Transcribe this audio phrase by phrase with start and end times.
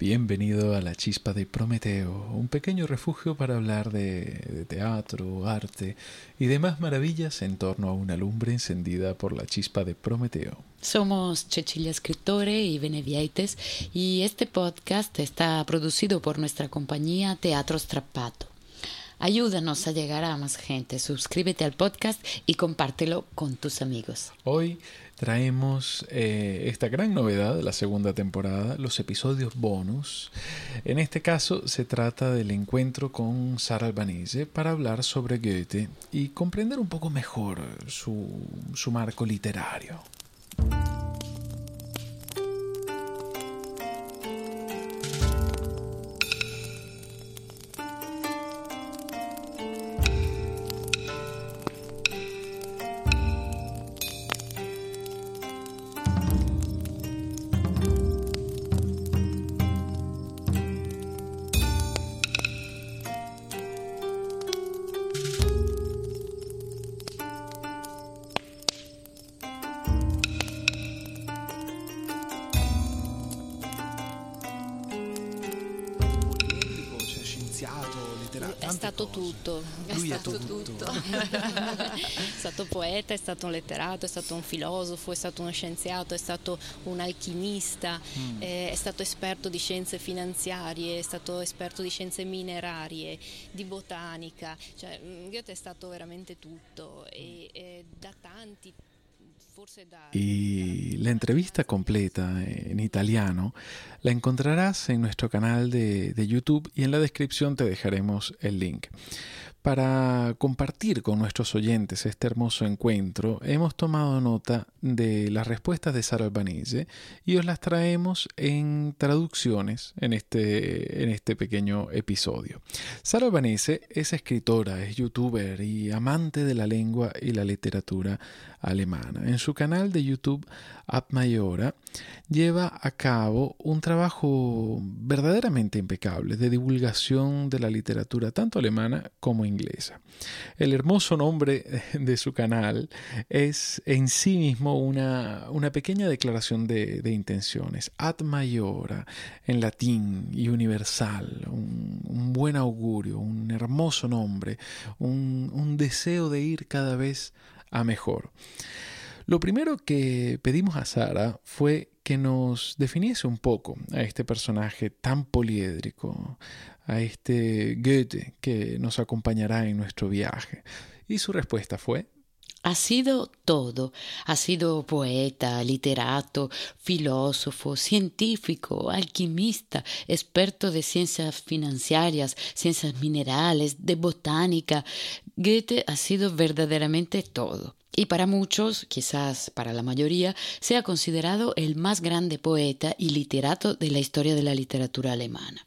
[0.00, 5.94] Bienvenido a la Chispa de Prometeo, un pequeño refugio para hablar de, teatro, arte
[6.38, 10.56] y demás maravillas en torno a una lumbre encendida por la chispa de Prometeo.
[10.80, 13.58] Somos Cecilia Escritore y Benevieites
[13.92, 18.49] y este podcast está producido por nuestra compañía Teatro Strappato.
[19.22, 20.98] Ayúdanos a llegar a más gente.
[20.98, 24.32] Suscríbete al podcast y compártelo con tus amigos.
[24.44, 24.78] Hoy
[25.16, 30.32] traemos eh, esta gran novedad de la segunda temporada, los episodios bonus.
[30.86, 36.28] En este caso se trata del encuentro con Sara Albanese para hablar sobre Goethe y
[36.28, 38.26] comprender un poco mejor su,
[38.72, 40.00] su marco literario.
[79.08, 79.62] Tutto.
[79.86, 80.62] È Lui stato, è tutto.
[80.62, 80.92] tutto.
[80.92, 86.14] è stato poeta, è stato un letterato, è stato un filosofo, è stato uno scienziato,
[86.14, 88.42] è stato un alchimista, mm.
[88.42, 93.18] eh, è stato esperto di scienze finanziarie, è stato esperto di scienze minerarie,
[93.50, 94.56] di botanica.
[94.76, 98.72] Cioè, mm, Goethe è stato veramente tutto e, e da tanti
[100.12, 103.54] Y la entrevista completa en italiano
[104.02, 108.58] la encontrarás en nuestro canal de, de YouTube y en la descripción te dejaremos el
[108.58, 108.86] link.
[109.62, 116.02] Para compartir con nuestros oyentes este hermoso encuentro, hemos tomado nota de las respuestas de
[116.02, 116.88] Sara Albanese
[117.26, 122.62] y os las traemos en traducciones en este, en este pequeño episodio.
[123.02, 128.18] Sara Albanese es escritora, es youtuber y amante de la lengua y la literatura
[128.60, 129.28] alemana.
[129.28, 130.46] En su canal de YouTube
[131.10, 131.74] Mayora
[132.28, 139.44] lleva a cabo un trabajo verdaderamente impecable de divulgación de la literatura tanto alemana como
[139.44, 140.00] inglesa.
[140.58, 142.88] El hermoso nombre de su canal
[143.28, 147.90] es en sí mismo una, una pequeña declaración de, intenciones.
[147.98, 149.06] Ad Mayora
[149.46, 154.58] en latín y universal, un, buen augurio, un hermoso nombre,
[154.98, 157.32] un deseo de ir cada vez
[157.70, 158.30] a mejor.
[159.26, 164.90] Lo primero que pedimos a Sara fue que nos definiese un poco a este personaje
[164.90, 166.38] tan poliédrico,
[166.86, 170.64] a este Goethe que nos acompañará en nuestro viaje.
[171.06, 172.08] Y su respuesta fue
[172.62, 173.92] ha sido todo.
[174.26, 184.84] Ha sido poeta, literato, filósofo, científico, alquimista, experto de ciencias financieras, ciencias minerales, de botánica.
[185.36, 191.76] Goethe ha sido verdaderamente todo y para muchos, quizás para la mayoría, sea considerado el
[191.76, 195.66] más grande poeta y literato de la historia de la literatura alemana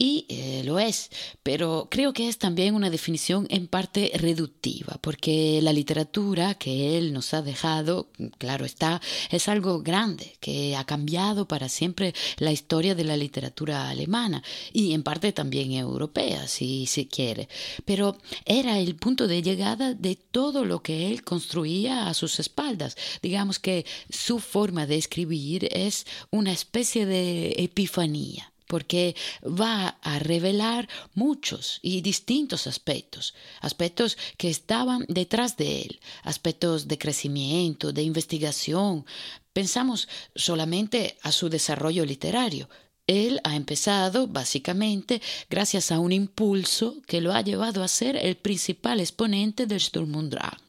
[0.00, 1.10] y eh, lo es,
[1.42, 7.12] pero creo que es también una definición en parte reductiva, porque la literatura que él
[7.12, 12.94] nos ha dejado, claro está, es algo grande, que ha cambiado para siempre la historia
[12.94, 17.50] de la literatura alemana y en parte también europea, si se quiere,
[17.84, 22.96] pero era el punto de llegada de todo lo que él construía a sus espaldas.
[23.20, 30.88] Digamos que su forma de escribir es una especie de epifanía porque va a revelar
[31.12, 39.04] muchos y distintos aspectos, aspectos que estaban detrás de él, aspectos de crecimiento, de investigación.
[39.52, 42.68] Pensamos solamente a su desarrollo literario,
[43.10, 48.36] él ha empezado básicamente gracias a un impulso que lo ha llevado a ser el
[48.36, 50.60] principal exponente del Sturm und Drang.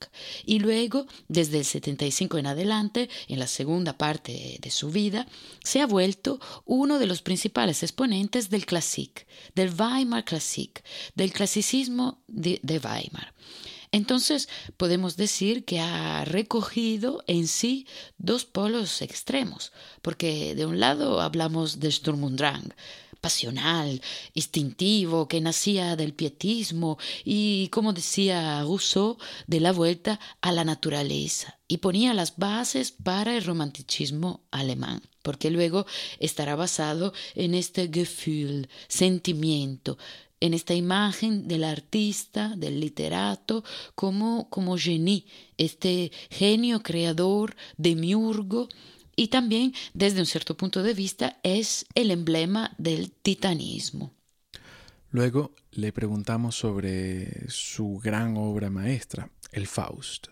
[0.44, 5.28] Y luego, desde el 75 en adelante, en la segunda parte de su vida,
[5.64, 10.84] se ha vuelto uno de los principales exponentes del Klassik, del Weimar Klassik,
[11.14, 13.34] del clasicismo de Weimar.
[13.92, 14.48] Entonces
[14.78, 21.80] podemos decir que ha recogido en sí dos polos extremos, porque de un lado hablamos
[21.80, 22.74] de Sturm und Drang,
[23.20, 24.02] pasional,
[24.34, 31.60] instintivo, que nacía del pietismo y, como decía Rousseau, de la vuelta a la naturaleza,
[31.68, 35.86] y ponía las bases para el romanticismo alemán porque luego
[36.20, 40.00] estará basado en este Gefühl, sentimiento,
[40.42, 43.64] en esta imagen del artista, del literato,
[43.96, 45.26] como, como genie,
[45.58, 48.68] este genio creador, demiurgo,
[49.16, 54.14] y también desde un cierto punto de vista es el emblema del titanismo.
[55.12, 60.28] Luego le preguntamos sobre su gran obra maestra, el Faust.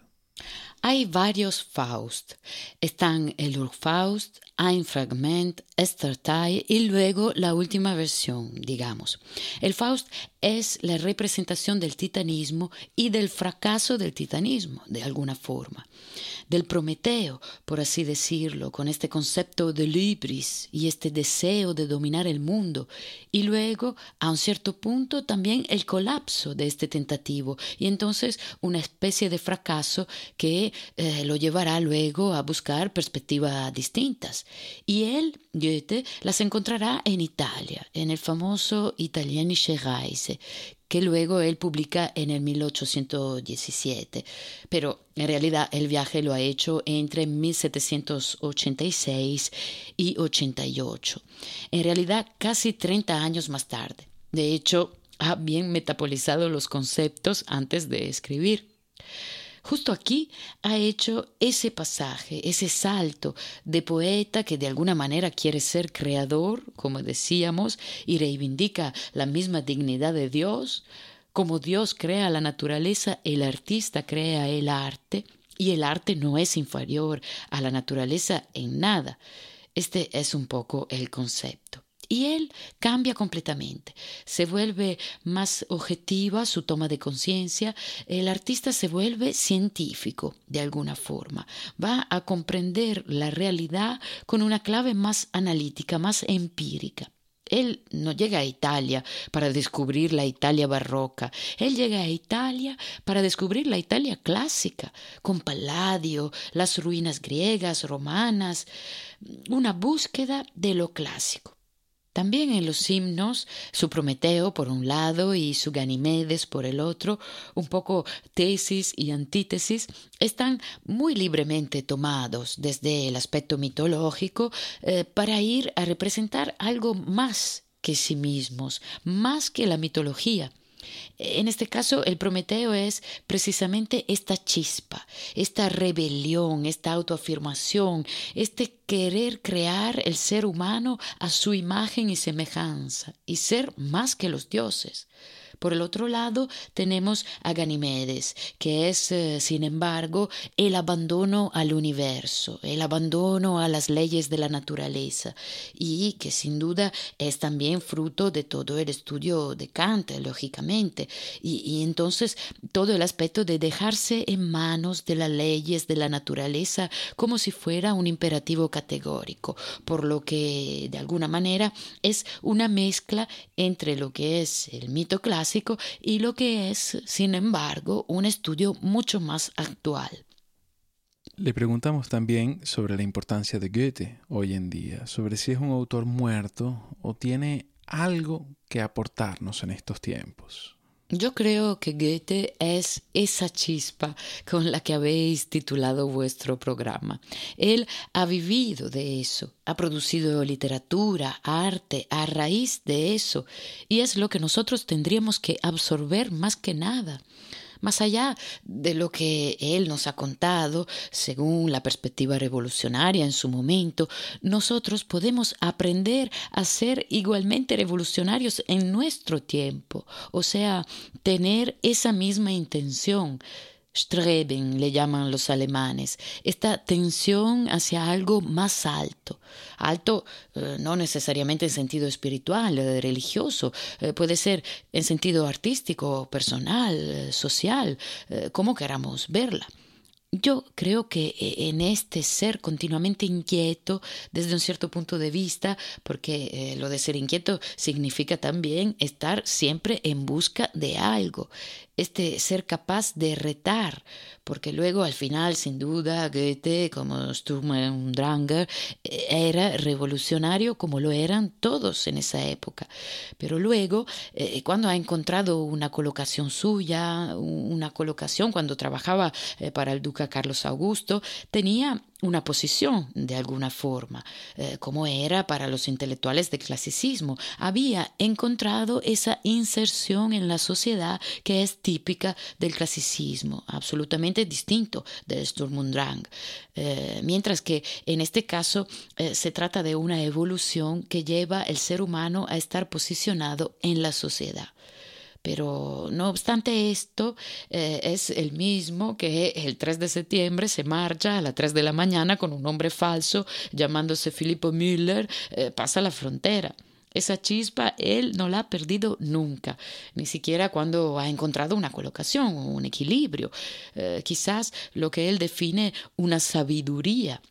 [0.81, 2.33] Hay varios Faust.
[2.79, 9.19] Están el Urfaust, Ein Fragment, Esthertai y luego la última versión, digamos.
[9.61, 10.07] El Faust
[10.41, 15.87] es la representación del titanismo y del fracaso del titanismo, de alguna forma.
[16.49, 22.25] Del Prometeo, por así decirlo, con este concepto de libris y este deseo de dominar
[22.25, 22.87] el mundo.
[23.31, 28.79] Y luego, a un cierto punto, también el colapso de este tentativo y entonces una
[28.79, 34.45] especie de fracaso que eh, lo llevará luego a buscar perspectivas distintas.
[34.85, 40.39] Y él, Goethe, las encontrará en Italia, en el famoso Italienische Reise,
[40.89, 44.25] que luego él publica en el 1817.
[44.69, 49.51] Pero en realidad el viaje lo ha hecho entre 1786
[49.95, 51.21] y 88.
[51.71, 54.07] En realidad casi 30 años más tarde.
[54.31, 58.67] De hecho, ha bien metabolizado los conceptos antes de escribir.
[59.69, 60.31] Justo aquí
[60.63, 63.35] ha hecho ese pasaje, ese salto
[63.65, 67.77] de poeta que de alguna manera quiere ser creador, como decíamos,
[68.07, 70.85] y reivindica la misma dignidad de Dios.
[71.33, 75.25] Como Dios crea la naturaleza, el artista crea el arte,
[75.55, 77.21] y el arte no es inferior
[77.51, 79.19] a la naturaleza en nada.
[79.75, 81.83] Este es un poco el concepto.
[82.11, 83.93] Y él cambia completamente,
[84.25, 87.75] se vuelve más objetiva su toma de conciencia,
[88.07, 91.45] el artista se vuelve científico de alguna forma,
[91.81, 97.11] va a comprender la realidad con una clave más analítica, más empírica.
[97.45, 103.21] Él no llega a Italia para descubrir la Italia barroca, él llega a Italia para
[103.21, 108.65] descubrir la Italia clásica, con Palladio, las ruinas griegas, romanas,
[109.49, 111.58] una búsqueda de lo clásico.
[112.13, 117.19] También en los himnos, su Prometeo por un lado y su Ganimedes por el otro,
[117.53, 119.87] un poco tesis y antítesis,
[120.19, 124.51] están muy libremente tomados desde el aspecto mitológico
[124.81, 130.51] eh, para ir a representar algo más que sí mismos, más que la mitología.
[131.17, 135.05] En este caso, el Prometeo es precisamente esta chispa,
[135.35, 138.05] esta rebelión, esta autoafirmación,
[138.35, 144.29] este querer crear el ser humano a su imagen y semejanza y ser más que
[144.29, 145.07] los dioses.
[145.59, 151.73] Por el otro lado, tenemos a Ganimedes, que es, eh, sin embargo, el abandono al
[151.73, 155.35] universo, el abandono a las leyes de la naturaleza,
[155.73, 161.09] y que sin duda es también fruto de todo el estudio de Kant, lógicamente,
[161.41, 162.37] y, entonces
[162.71, 167.51] todo el aspecto de dejarse en manos de las leyes de la naturaleza como si
[167.51, 173.27] fuera un imperativo categórico, por lo que de alguna manera es una mezcla
[173.57, 175.48] entre lo que es el mito clásico
[176.01, 180.25] y lo que es, sin embargo, un estudio mucho más actual.
[181.35, 185.71] Le preguntamos también sobre la importancia de Goethe hoy en día, sobre si es un
[185.71, 190.78] autor muerto o tiene algo que aportarnos en estos tiempos.
[191.11, 194.15] Yo creo que Goethe es esa chispa
[194.47, 197.19] con la que habéis titulado vuestro programa.
[197.57, 203.47] Él ha vivido de eso, ha producido literatura, arte, a raíz de eso,
[203.87, 207.23] y es lo que nosotros tendríamos que absorber más que nada.
[207.81, 213.47] Más allá de lo que él nos ha contado, según la perspectiva revolucionaria en su
[213.49, 214.09] momento,
[214.41, 220.85] nosotros podemos aprender a ser igualmente revolucionarios en nuestro tiempo, o sea,
[221.23, 223.39] tener esa misma intención,
[223.95, 229.39] Streben le llaman los alemanes, esta tensión hacia algo más alto.
[229.77, 236.29] Alto eh, no necesariamente en sentido espiritual, eh, religioso, eh, puede ser en sentido artístico,
[236.29, 237.97] personal, social,
[238.51, 239.67] como queramos verla.
[240.31, 243.99] Yo creo que en este ser continuamente inquieto
[244.31, 250.01] desde un cierto punto de vista, porque lo de ser inquieto significa también estar siempre
[250.03, 251.49] en busca de algo,
[251.99, 254.03] este ser capaz de retar,
[254.43, 258.67] porque luego al final, sin duda, Goethe, como Sturm und Dranger,
[259.03, 262.87] era revolucionario como lo eran todos en esa época.
[263.37, 269.91] Pero luego, eh, cuando ha encontrado una colocación suya, una colocación cuando trabajaba eh, para
[269.91, 274.25] el duque Carlos Augusto, tenía una posición de alguna forma,
[274.57, 277.37] eh, como era para los intelectuales del clasicismo.
[277.57, 285.45] Había encontrado esa inserción en la sociedad que es típica del clasicismo, absolutamente distinto del
[285.45, 286.23] Sturm und Drang.
[286.75, 291.77] Eh, mientras que en este caso eh, se trata de una evolución que lleva el
[291.77, 294.69] ser humano a estar posicionado en la sociedad.
[295.41, 297.35] Pero no obstante esto,
[297.69, 301.83] eh, es el mismo que el 3 de septiembre se marcha a las 3 de
[301.83, 306.75] la mañana con un hombre falso llamándose Filippo Müller, eh, pasa la frontera.
[307.13, 309.77] Esa chispa él no la ha perdido nunca,
[310.13, 313.49] ni siquiera cuando ha encontrado una colocación, un equilibrio,
[313.95, 317.41] eh, quizás lo que él define una sabiduría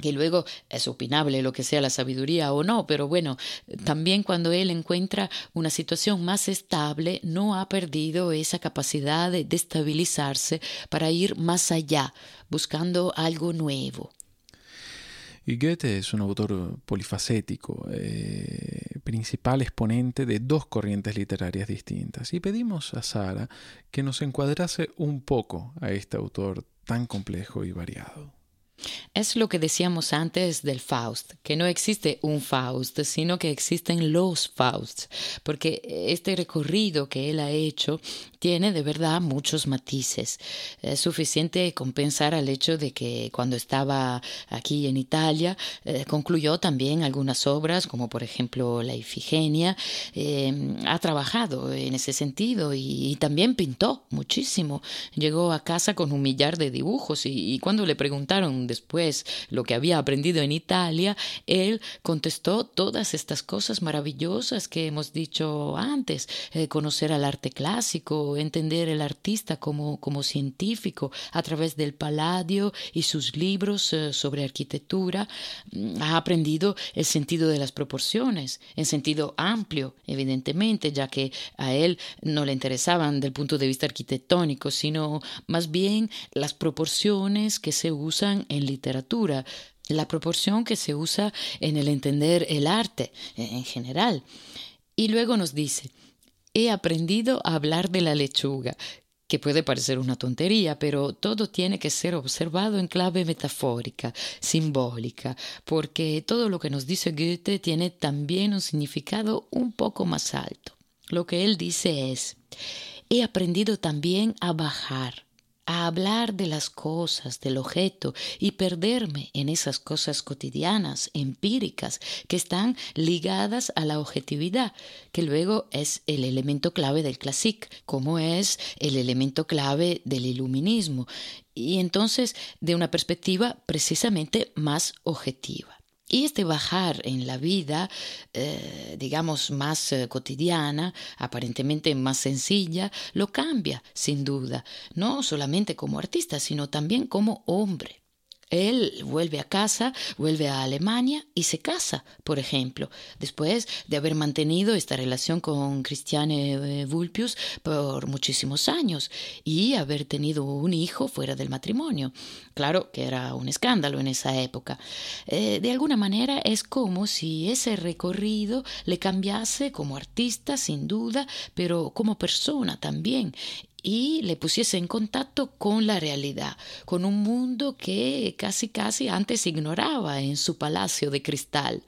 [0.00, 3.36] que luego es opinable lo que sea la sabiduría o no, pero bueno,
[3.84, 10.60] también cuando él encuentra una situación más estable, no ha perdido esa capacidad de estabilizarse
[10.88, 12.14] para ir más allá,
[12.48, 14.10] buscando algo nuevo.
[15.48, 22.34] Y Goethe es un autor polifacético, eh, principal exponente de dos corrientes literarias distintas.
[22.34, 23.48] Y pedimos a Sara
[23.90, 28.37] que nos encuadrase un poco a este autor tan complejo y variado.
[29.14, 34.12] Es lo que decíamos antes del Faust, que no existe un Faust, sino que existen
[34.12, 35.08] los Fausts,
[35.42, 38.00] porque este recorrido que él ha hecho
[38.38, 40.38] tiene de verdad muchos matices.
[40.82, 47.02] Es suficiente compensar al hecho de que cuando estaba aquí en Italia eh, concluyó también
[47.02, 49.76] algunas obras, como por ejemplo La Ifigenia,
[50.14, 54.80] eh, ha trabajado en ese sentido y, también pintó muchísimo.
[55.14, 59.74] Llegó a casa con un millar de dibujos y cuando le preguntaron después lo que
[59.74, 61.16] había aprendido en Italia,
[61.48, 68.36] él contestó todas estas cosas maravillosas que hemos dicho antes, eh, conocer al arte clásico,
[68.36, 74.44] entender el artista como, como científico a través del Palladio y sus libros eh, sobre
[74.44, 75.28] arquitectura,
[75.72, 81.74] mm, ha aprendido el sentido de las proporciones, en sentido amplio, evidentemente, ya que a
[81.74, 87.72] él no le interesaban del punto de vista arquitectónico, sino más bien las proporciones que
[87.72, 89.44] se usan en literatura,
[89.88, 94.22] la proporción que se usa en el entender el arte en general.
[94.96, 95.90] Y luego nos dice,
[96.54, 98.76] he aprendido a hablar de la lechuga,
[99.28, 105.36] que puede parecer una tontería, pero todo tiene que ser observado en clave metafórica, simbólica,
[105.64, 110.72] porque todo lo que nos dice Goethe tiene también un significado un poco más alto.
[111.08, 112.36] Lo que él dice es,
[113.10, 115.26] he aprendido también a bajar,
[115.68, 122.36] a hablar de las cosas, del objeto y perderme en esas cosas cotidianas, empíricas, que
[122.36, 124.72] están ligadas a la objetividad,
[125.12, 131.06] que luego es el elemento clave del classic, como es el elemento clave del iluminismo,
[131.52, 135.77] y entonces de una perspectiva precisamente más objetiva.
[136.08, 137.90] Y este bajar en la vida,
[138.32, 145.98] eh, digamos, más eh, cotidiana, aparentemente más sencilla, lo cambia, sin duda, no solamente como
[145.98, 147.97] artista, sino también como hombre.
[148.50, 154.14] Él vuelve a casa, vuelve a Alemania y se casa, por ejemplo, después de haber
[154.14, 159.10] mantenido esta relación con Christiane Vulpius por muchísimos años
[159.44, 162.12] y haber tenido un hijo fuera del matrimonio.
[162.54, 164.78] Claro que era un escándalo en esa época.
[165.26, 171.26] Eh, de alguna manera es como si ese recorrido le cambiase como artista, sin duda,
[171.54, 173.34] pero como persona también
[173.82, 179.46] y le pusiese en contacto con la realidad, con un mundo que casi casi antes
[179.46, 181.82] ignoraba en su palacio de cristal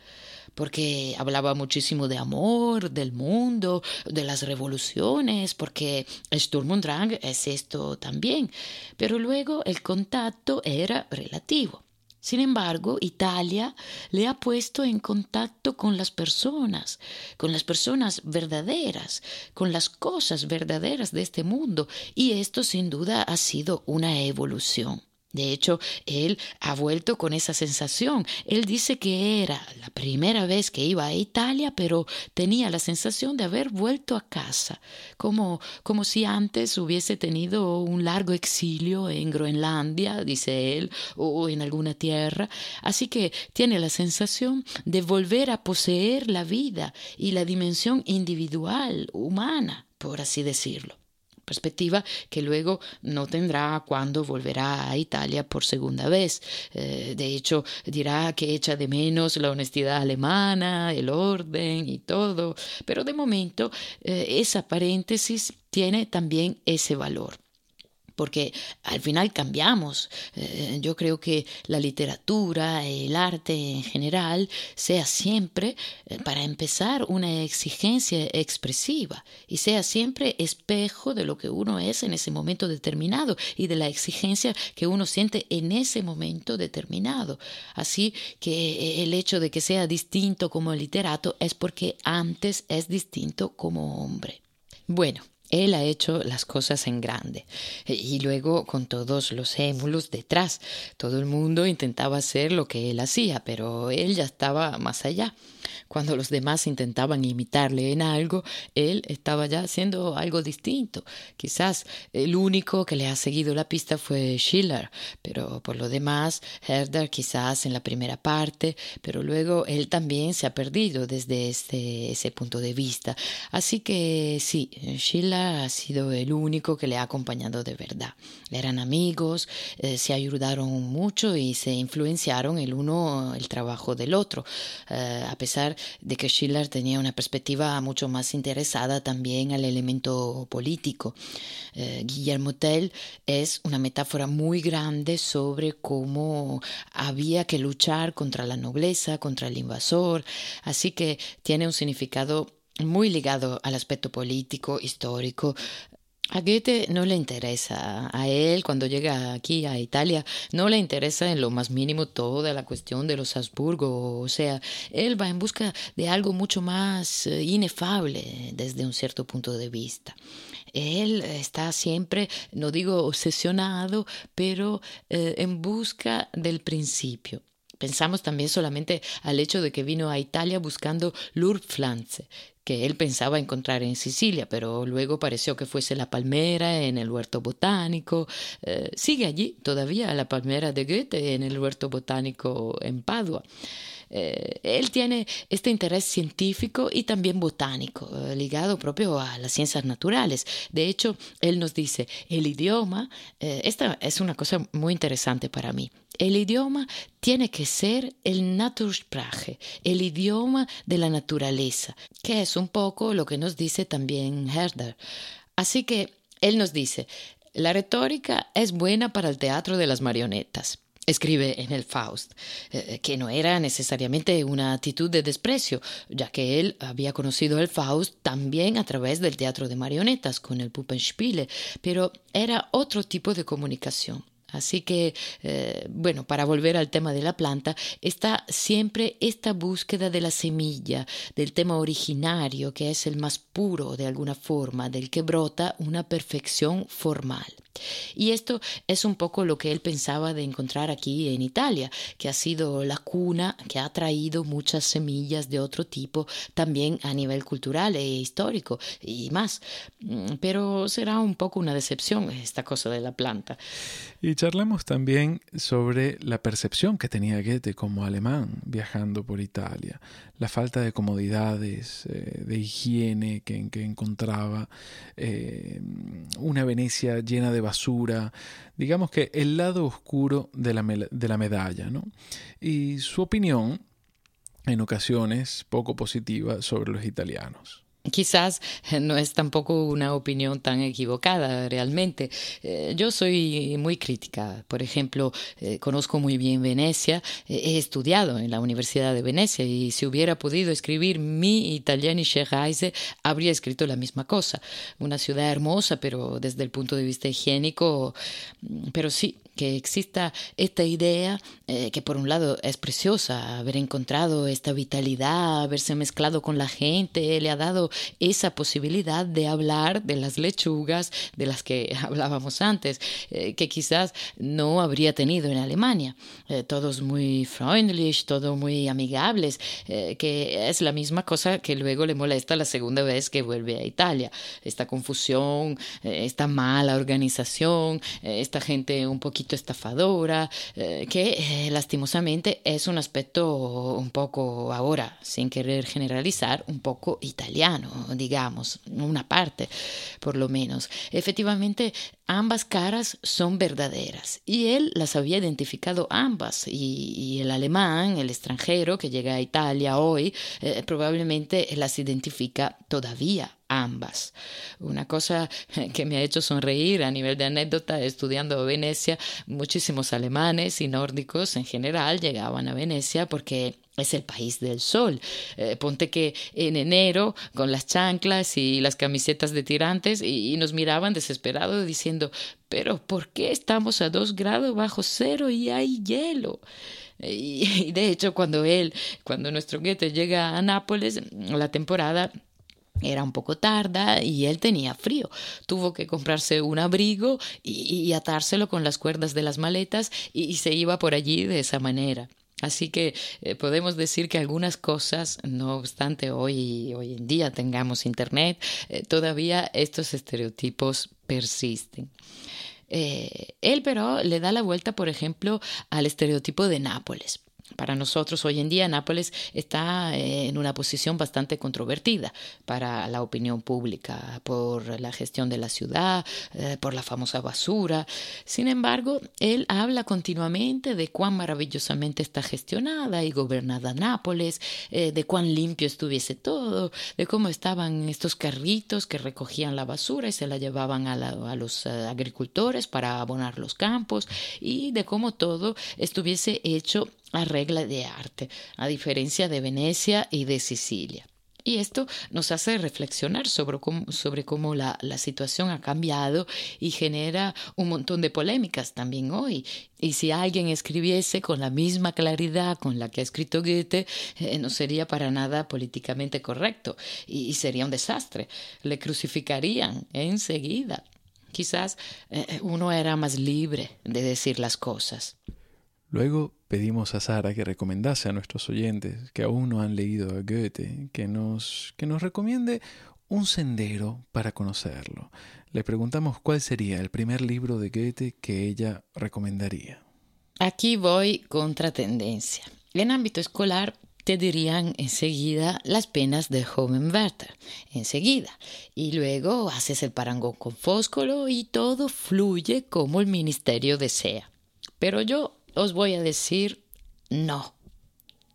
[0.55, 7.47] porque hablaba muchísimo de amor, del mundo, de las revoluciones, porque Sturm und Drang es
[7.47, 8.51] esto también,
[8.97, 11.83] pero luego el contacto era relativo.
[12.21, 13.75] Sin embargo, Italia
[14.11, 17.01] le ha puesto en contacto con las personas,
[17.37, 19.23] con las personas verdaderas,
[19.55, 25.03] con las cosas verdaderas de este mundo, y esto sin duda ha sido una evolución.
[25.33, 28.27] De hecho, él ha vuelto con esa sensación.
[28.47, 33.37] Él dice que era la primera vez que iba a Italia, pero tenía la sensación
[33.37, 34.81] de haber vuelto a casa,
[35.17, 41.63] como, como si antes hubiese tenido un largo exilio en Groenlandia, dice él, o en
[41.63, 42.49] alguna tierra.
[42.83, 49.09] Así que tiene la sensación de volver a poseer la vida y la dimensión individual,
[49.13, 51.00] humana, por así decirlo
[51.51, 56.41] perspectiva que luego no tendrá cuando volverá a Italia por segunda vez.
[56.73, 62.55] Eh, de hecho, dirá que echa de menos la honestidad alemana, el orden y todo,
[62.85, 63.71] pero de momento
[64.03, 67.35] eh, esa paréntesis tiene también ese valor
[68.21, 70.11] porque al final cambiamos.
[70.37, 75.75] Eh, yo creo que la literatura, el arte en general, sea siempre,
[76.05, 82.03] eh, para empezar, una exigencia expresiva y sea siempre espejo de lo que uno es
[82.03, 87.39] en ese momento determinado y de la exigencia que uno siente en ese momento determinado.
[87.75, 92.87] Así que eh, el hecho de que sea distinto como literato es porque antes es
[92.87, 94.43] distinto como hombre.
[94.87, 97.45] Bueno, él ha hecho las cosas en grande
[97.87, 100.61] y luego con todos los émulos detrás.
[100.97, 105.35] Todo el mundo intentaba hacer lo que él hacía, pero él ya estaba más allá.
[105.89, 108.45] Cuando los demás intentaban imitarle en algo,
[108.77, 111.05] él estaba ya haciendo algo distinto.
[111.37, 114.91] Quizás el único que le ha seguido la pista fue Schiller,
[115.21, 120.47] pero por lo demás, Herder quizás en la primera parte, pero luego él también se
[120.47, 123.17] ha perdido desde ese, ese punto de vista.
[123.51, 128.15] Así que sí, Schiller ha sido el único que le ha acompañado de verdad.
[128.51, 134.45] Eran amigos, eh, se ayudaron mucho y se influenciaron el uno el trabajo del otro,
[134.89, 140.47] eh, a pesar de que Schiller tenía una perspectiva mucho más interesada también al elemento
[140.51, 141.15] político.
[141.75, 142.93] Eh, Guillermo Tell
[143.27, 146.61] es una metáfora muy grande sobre cómo
[146.93, 150.25] había que luchar contra la nobleza, contra el invasor,
[150.63, 155.55] así que tiene un significado muy ligado al aspecto político, histórico.
[156.33, 161.33] A Goethe no le interesa, a él cuando llega aquí a Italia, no le interesa
[161.33, 165.41] en lo más mínimo toda la cuestión de los Habsburgo, o sea, él va en
[165.41, 170.15] busca de algo mucho más eh, inefable desde un cierto punto de vista.
[170.73, 174.07] Él está siempre, no digo obsesionado,
[174.37, 177.43] pero eh, en busca del principio.
[177.81, 182.29] Pensamos también solamente al hecho de que vino a Italia buscando l'Urpflanze,
[182.71, 187.41] él pensaba encontrar en Sicilia, pero luego pareció que fuese la palmera en el huerto
[187.41, 188.27] botánico.
[188.63, 193.43] Eh, sigue allí todavía la palmera de Goethe en el huerto botánico en Padua.
[194.11, 199.85] Eh, él tiene este interés científico y también botánico, eh, ligado propio a las ciencias
[199.85, 200.47] naturales.
[200.71, 205.91] De hecho, él nos dice, el idioma, esta es una cosa muy interesante para mí,
[206.21, 206.87] el idioma
[207.21, 213.25] tiene que ser el Natursprache, el idioma de la naturaleza, que es un poco lo
[213.25, 214.99] que nos dice también Herder.
[215.57, 217.07] Así que él nos dice,
[217.55, 220.81] la retórica es buena para el teatro de las marionetas.
[221.11, 222.33] Escribe en el Faust,
[222.71, 227.67] eh, que no era necesariamente una actitud de desprecio, ya que él había conocido el
[227.67, 231.49] Faust también a través del teatro de marionetas con el Puppenspiele,
[231.81, 234.25] pero era otro tipo de comunicación.
[234.53, 240.11] Así que, eh, bueno, para volver al tema de la planta, está siempre esta búsqueda
[240.11, 245.11] de la semilla, del tema originario, que es el más puro de alguna forma, del
[245.11, 247.53] que brota una perfección formal.
[248.15, 252.29] Y esto es un poco lo que él pensaba de encontrar aquí en Italia, que
[252.29, 257.45] ha sido la cuna que ha traído muchas semillas de otro tipo también a nivel
[257.45, 259.61] cultural e histórico y más.
[260.01, 263.59] Mm, pero será un poco una decepción esta cosa de la planta.
[264.23, 270.01] Y charlamos también sobre la percepción que tenía Goethe como alemán viajando por Italia,
[270.39, 274.69] la falta de comodidades, eh, de higiene que, encontraba,
[275.17, 275.81] eh,
[276.39, 278.33] una Venecia llena de basura,
[278.77, 282.03] digamos que el lado oscuro de la, de la medalla, ¿no?
[282.61, 283.81] Y su opinión,
[284.67, 287.85] en ocasiones poco positiva, sobre los italianos.
[288.11, 288.63] Quizás
[289.01, 292.31] no es tampoco una opinión tan equivocada realmente.
[292.63, 294.65] Eh, yo soy muy crítica.
[294.69, 299.91] Por ejemplo, eh, conozco muy bien Venecia, he estudiado en la Universidad de Venecia y
[299.91, 304.63] si hubiera podido escribir mi Italienische Reise, habría escrito la misma cosa.
[304.99, 308.15] Una ciudad hermosa, pero desde el punto de vista higiénico,
[308.63, 313.77] mm, pero sí, que exista esta idea eh, que por un lado es preciosa, haber
[313.77, 320.03] encontrado esta vitalidad, haberse mezclado con la gente, le ha dado esa posibilidad de hablar
[320.03, 325.59] de las lechugas de las que hablábamos antes, eh, que quizás no habría tenido en
[325.59, 326.17] Alemania.
[326.49, 332.15] Eh, todos muy freundlich, todos muy amigables, que es la misma cosa que luego le
[332.15, 334.31] molesta la segunda vez que vuelve a Italia.
[334.63, 342.87] Esta confusión, esta mala organización, esta gente un poquito estafadora, eh, que eh, lastimosamente es
[342.87, 349.69] un aspecto un poco ahora, sin querer generalizar, un poco italiano, digamos, una parte
[350.21, 350.91] por lo menos.
[351.11, 351.93] Efectivamente,
[352.27, 358.99] ambas caras son verdaderas y él las había identificado ambas y, el alemán, el extranjero
[358.99, 364.35] que llega a Italia hoy, eh, probablemente las identifica todavía ambas.
[364.81, 365.49] Una cosa
[365.95, 371.57] que me ha hecho sonreír a nivel de anécdota, estudiando Venecia, muchísimos alemanes y nórdicos
[371.57, 375.21] en general llegaban a Venecia porque es el país del sol.
[375.57, 380.73] Eh, ponte que en enero, con las chanclas y las camisetas de tirantes, y, nos
[380.73, 382.31] miraban desesperados diciendo,
[382.69, 386.61] pero ¿por qué estamos a dos grados bajo cero y hay hielo?
[387.19, 388.93] Y, de hecho, cuando él,
[389.25, 392.33] cuando nuestro Goethe llega a Nápoles, la temporada
[393.03, 395.31] era un poco tarda y él tenía frío.
[395.67, 400.75] Tuvo que comprarse un abrigo y, atárselo con las cuerdas de las maletas y, se
[400.75, 402.29] iba por allí de esa manera.
[402.61, 408.05] Así que eh, podemos decir que algunas cosas, no obstante hoy, hoy en día tengamos
[408.05, 412.11] Internet, eh, todavía estos estereotipos persisten.
[412.91, 417.41] Eh, él pero le da la vuelta, por ejemplo, al estereotipo de Nápoles.
[417.81, 422.31] Para nosotros hoy en día Nápoles está eh, en una posición bastante controvertida
[422.67, 428.07] para la opinión pública por la gestión de la ciudad, eh, por la famosa basura.
[428.45, 435.25] Sin embargo, él habla continuamente de cuán maravillosamente está gestionada y gobernada Nápoles, eh, de
[435.25, 440.47] cuán limpio estuviese todo, de cómo estaban estos carritos que recogían la basura y se
[440.47, 444.29] la llevaban a, a los agricultores para abonar los campos
[444.61, 450.45] y de cómo todo estuviese hecho a regla de arte, a diferencia de Venecia y
[450.45, 451.27] de Sicilia.
[451.65, 456.47] Y esto nos hace reflexionar sobre cómo, sobre cómo la, la, situación ha cambiado
[456.79, 459.67] y genera un montón de polémicas también hoy.
[459.99, 464.07] Y si alguien escribiese con la misma claridad con la que ha escrito Goethe,
[464.39, 468.49] eh, no sería para nada políticamente correcto y, sería un desastre.
[468.83, 471.05] Le crucificarían enseguida.
[471.53, 471.99] Quizás
[472.31, 475.37] eh, uno era más libre de decir las cosas.
[476.11, 480.43] Luego pedimos a Sara que recomendase a nuestros oyentes que aún no han leído a
[480.43, 482.83] Goethe, que nos, que nos recomiende
[483.29, 485.31] un sendero para conocerlo.
[485.71, 490.03] Le preguntamos cuál sería el primer libro de Goethe que ella recomendaría.
[490.59, 492.65] Aquí voy contra tendencia.
[492.93, 497.57] En ámbito escolar te dirían enseguida las penas de joven Werther,
[497.93, 498.51] enseguida.
[498.95, 504.51] Y luego haces el parangón con Fóscolo y todo fluye como el ministerio desea.
[504.99, 506.85] Pero yo os voy a decir
[507.29, 507.75] no.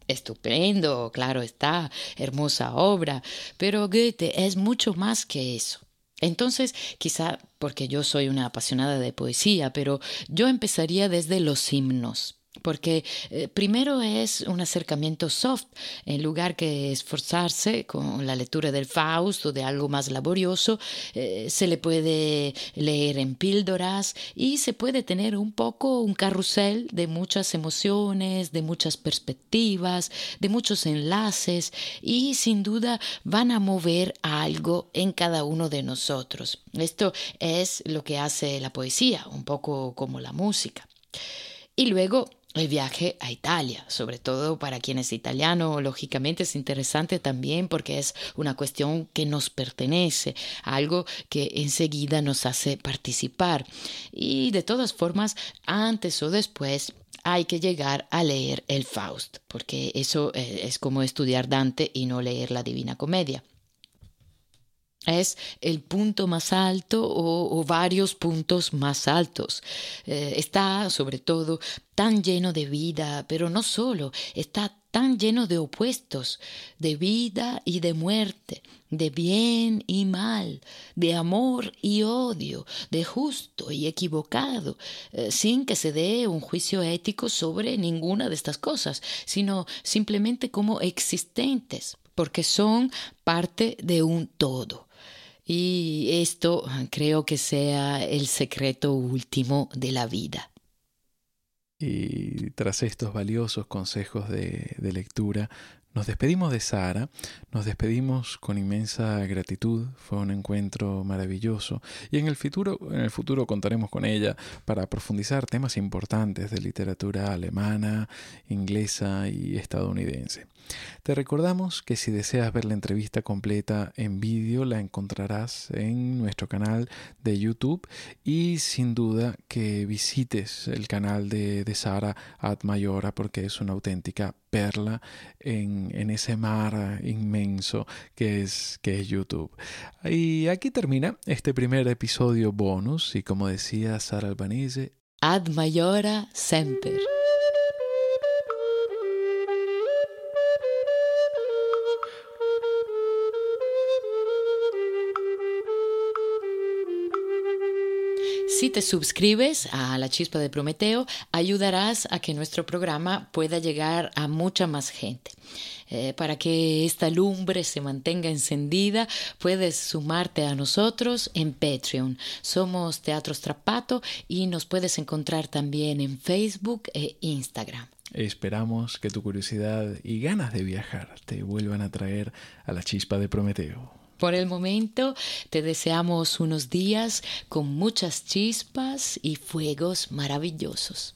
[0.08, 3.24] Estupendo, claro está, hermosa obra,
[3.58, 5.80] pero Goethe es mucho más que eso.
[6.22, 12.36] Entonces, quizá porque yo soy una apasionada de poesía, pero yo empezaría desde los himnos
[12.62, 15.66] porque eh, primero es un acercamiento soft,
[16.06, 20.80] en lugar que esforzarse con la lectura del Faust o de algo más laborioso,
[21.14, 26.88] eh, se le puede leer en píldoras y se puede tener un poco un carrusel
[26.92, 34.14] de muchas emociones, de muchas perspectivas, de muchos enlaces y sin duda van a mover
[34.22, 36.60] algo en cada uno de nosotros.
[36.74, 40.88] Esto es lo que hace la poesía, un poco como la música.
[41.76, 47.20] Y luego el viaje a Italia, sobre todo para quien es italiano, lógicamente es interesante
[47.20, 53.66] también porque es una cuestión que nos pertenece, algo que enseguida nos hace participar.
[54.12, 59.92] Y de todas formas, antes o después hay que llegar a leer el Faust, porque
[59.96, 63.44] eso eh, es como estudiar Dante y no leer la Divina Comedia
[65.06, 69.64] es el punto más alto o, varios puntos más altos.
[70.06, 71.60] Eh, está sobre todo
[71.96, 76.40] tan lleno de vida, pero no solo, está tan lleno de opuestos,
[76.80, 80.62] de vida y de muerte, de bien y mal,
[80.96, 84.78] de amor y odio, de justo y equivocado,
[85.12, 90.50] eh, sin que se dé un juicio ético sobre ninguna de estas cosas, sino simplemente
[90.50, 92.90] como existentes, porque son
[93.26, 94.85] parte de un todo.
[95.46, 100.52] Y esto creo que sea el secreto último de la vida.
[101.78, 105.50] Y tras estos valiosos consejos de, de lectura,
[105.96, 107.10] nos despedimos de Sara,
[107.54, 111.82] nos despedimos con inmensa gratitud, fue un encuentro maravilloso
[112.12, 116.60] y en el futuro, en el futuro contaremos con ella para profundizar temas importantes de
[116.60, 118.10] literatura alemana,
[118.50, 120.48] inglesa y estadounidense.
[121.04, 126.48] Te recordamos que si deseas ver la entrevista completa en vídeo la encontrarás en nuestro
[126.48, 126.90] canal
[127.24, 127.88] de YouTube
[128.24, 132.16] y sin duda que visites el canal de, Sara
[132.64, 135.02] Mayora porque es una auténtica perla
[135.40, 139.52] en, en, ese mar inmenso que es, que es YouTube.
[140.04, 147.00] Y aquí termina este primer episodio bonus y como decía Sara Albanese, ad mayora semper.
[158.60, 164.12] Si te suscribes a La Chispa de Prometeo, ayudarás a que nuestro programa pueda llegar
[164.16, 165.32] a mucha más gente.
[165.90, 172.18] Eh, para que esta lumbre se mantenga encendida, puedes sumarte a nosotros en Patreon.
[172.42, 177.88] Somos Teatro Strapato y nos puedes encontrar también en Facebook e Instagram.
[178.14, 182.32] Esperamos que tu curiosidad y ganas de viajar te vuelvan a traer
[182.64, 183.95] a la chispa de Prometeo.
[184.18, 185.16] Por el momento
[185.50, 191.16] te deseamos unos días con muchas chispas y fuegos maravillosos.